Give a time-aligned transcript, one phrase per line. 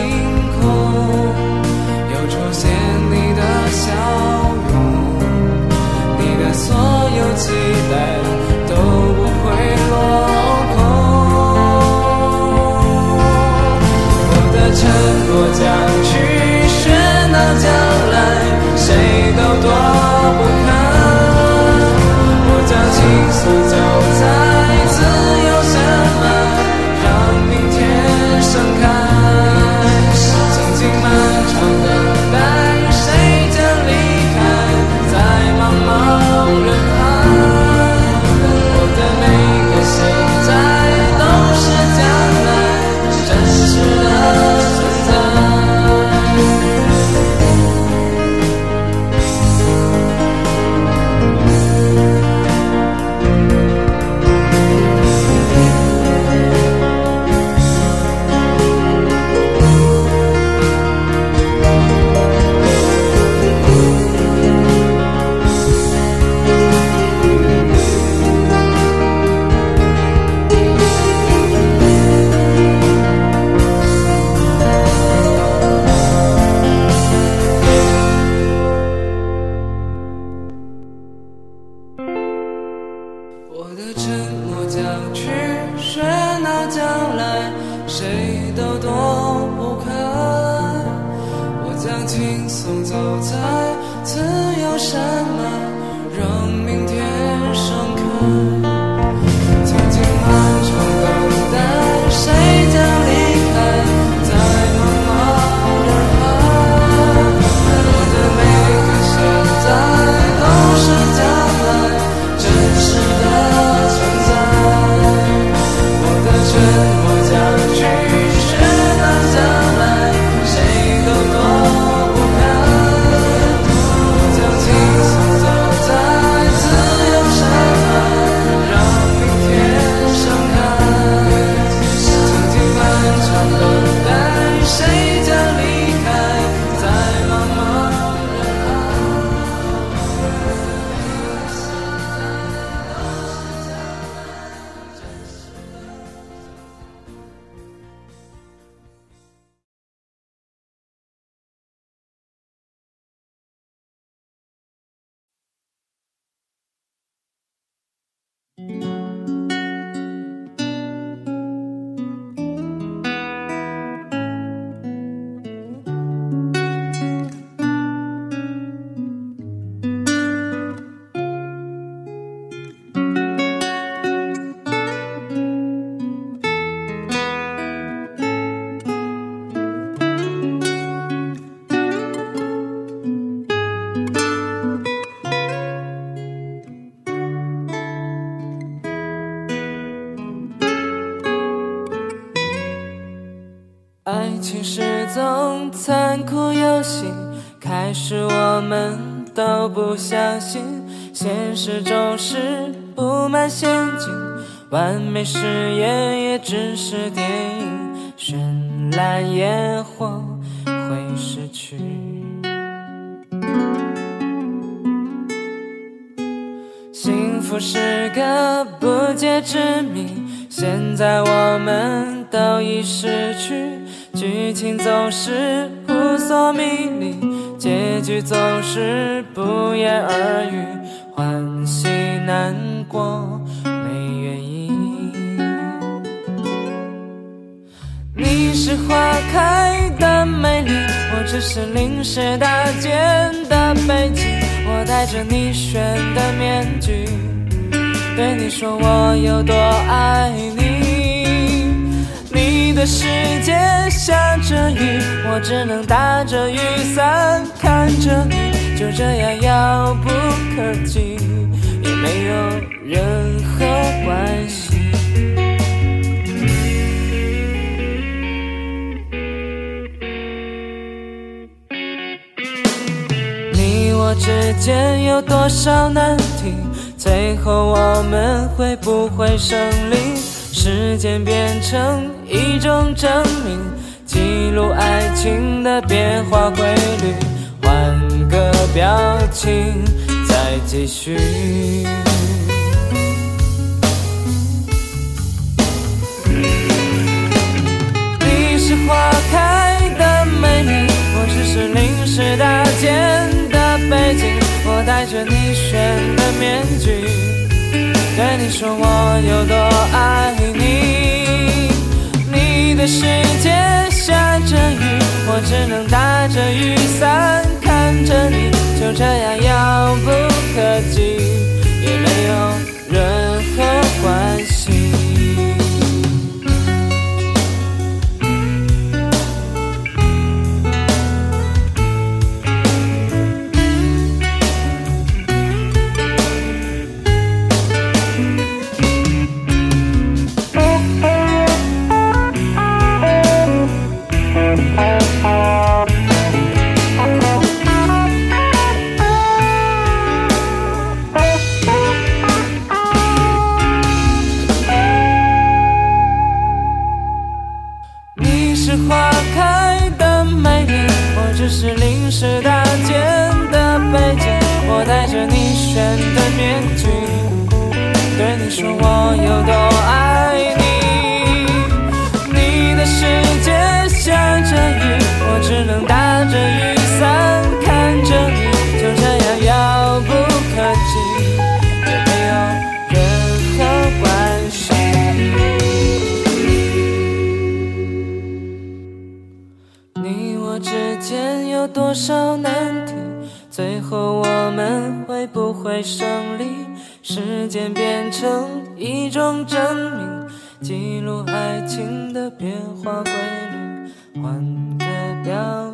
[0.00, 0.08] 星
[0.60, 0.62] 空
[2.12, 2.70] 又出现
[3.10, 3.92] 你的笑
[4.70, 4.74] 容
[6.18, 6.74] 你的所
[7.18, 7.50] 有期
[7.90, 8.29] 待。
[92.06, 93.36] 轻松走在
[94.02, 95.00] 自由山
[95.36, 95.44] 脉
[96.18, 97.04] 让明天
[97.54, 98.59] 盛开。
[199.72, 200.62] 不相信，
[201.12, 204.08] 现实总是布满陷阱，
[204.70, 205.38] 完美誓
[205.74, 207.28] 言也只是电
[207.60, 210.22] 影，绚烂烟火
[210.64, 211.76] 会逝去。
[216.92, 220.06] 幸福是个不解之谜，
[220.48, 223.79] 现在我们都已失去。
[224.14, 226.62] 剧情总是扑朔迷
[226.98, 227.14] 离，
[227.58, 230.62] 结局总是不言而喻，
[231.14, 231.88] 欢喜
[232.26, 232.54] 难
[232.88, 234.70] 过没原因。
[238.14, 238.94] 你是花
[239.32, 240.72] 开的美丽，
[241.14, 244.24] 我只是临时搭建的背景。
[244.66, 245.80] 我戴着你选
[246.14, 247.06] 的面具，
[248.16, 250.59] 对你说我有多爱你。
[252.70, 253.04] 你的世
[253.42, 253.52] 界
[253.90, 256.56] 下着雨，我只能打着雨
[256.94, 260.08] 伞看着你，就这样遥不
[260.54, 261.16] 可及，
[261.82, 262.32] 也没有
[262.84, 263.66] 任何
[264.04, 264.78] 关系。
[273.52, 276.54] 你我之间有多少难题？
[276.96, 279.58] 最后我们会不会胜
[279.90, 280.14] 利？
[280.52, 283.10] 时间变成一种证
[283.44, 283.58] 明，
[284.06, 286.64] 记录爱情的变化规
[287.02, 287.12] 律，
[287.60, 289.82] 换个表情
[290.28, 291.16] 再继续。
[298.20, 306.86] 你是花开的美丽，我只是临时搭建的背景，我戴着你选的面具。
[308.16, 309.54] 对你说我有多
[309.92, 311.19] 爱你，你
[312.80, 313.02] 的世
[313.42, 313.50] 界
[313.90, 320.10] 下着雨，我只能打着雨伞看着你，就这样遥不
[320.54, 321.18] 可及，
[321.82, 322.32] 也没有
[322.88, 322.96] 任
[323.54, 323.58] 何
[324.02, 324.06] 关
[324.46, 324.59] 系。
[361.60, 362.98] 是临时搭建
[363.52, 364.24] 的背景
[364.66, 365.76] 我戴着你选
[366.14, 366.86] 的面具
[368.16, 369.52] 对你说我有多
[369.86, 370.09] 爱
[391.60, 392.94] 有多少难题？
[393.50, 396.44] 最后我们会不会胜利？
[397.02, 399.60] 时间变成一种证
[399.92, 400.28] 明，
[400.62, 403.12] 记录爱情的变化规
[403.52, 404.32] 律，换
[404.78, 404.86] 个
[405.22, 405.69] 标。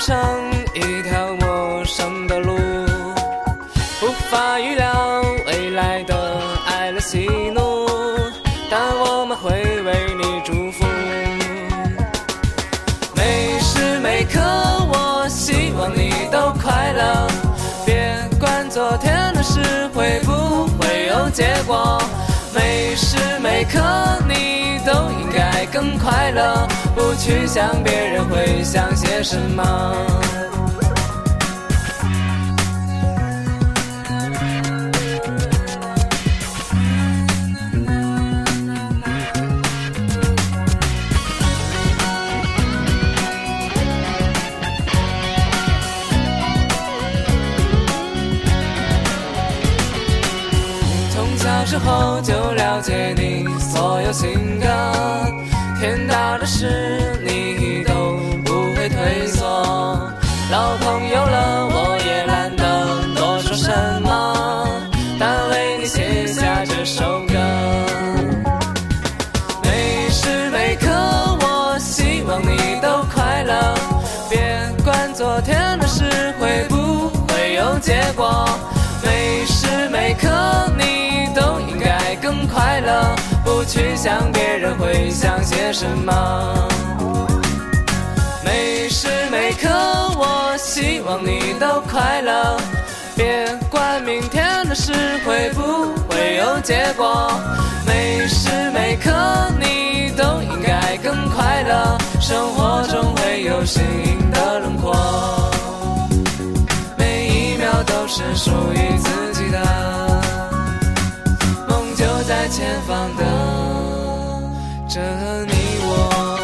[0.00, 0.18] 上
[0.74, 2.56] 一条陌生的路，
[4.02, 7.86] 无法预料未来的爱的喜怒，
[8.70, 9.50] 但我们会
[9.82, 10.86] 为你祝福。
[13.14, 17.28] 每时每刻，我希望你都快乐，
[17.84, 22.00] 别管昨天的事会不会有结果。
[22.54, 23.78] 每时每刻，
[24.26, 24.92] 你都
[25.72, 29.62] 更快乐，不去想别人会想些什么。
[51.12, 54.66] 从小时候就了解你所有性格，
[55.80, 57.09] 天大的事
[84.02, 86.66] 想别人会想些什么。
[88.42, 89.68] 每时每刻，
[90.16, 92.56] 我希望你都快乐，
[93.14, 94.94] 别管明天的事
[95.26, 97.30] 会不会有结果。
[97.86, 99.12] 每时每刻，
[99.60, 104.96] 你都应该更快乐，生活中会有新颖的轮廓。
[106.96, 109.60] 每一秒都是属于自己的，
[112.00, 113.26] 就在前方等
[114.88, 115.00] 着
[115.44, 116.39] 你我。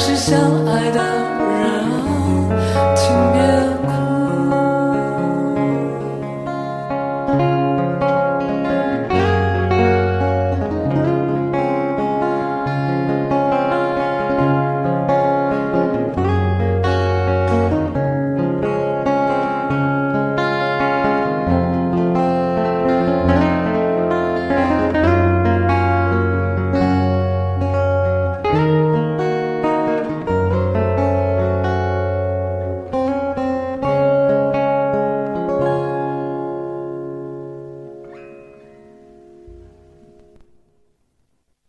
[0.00, 1.19] 是相爱的。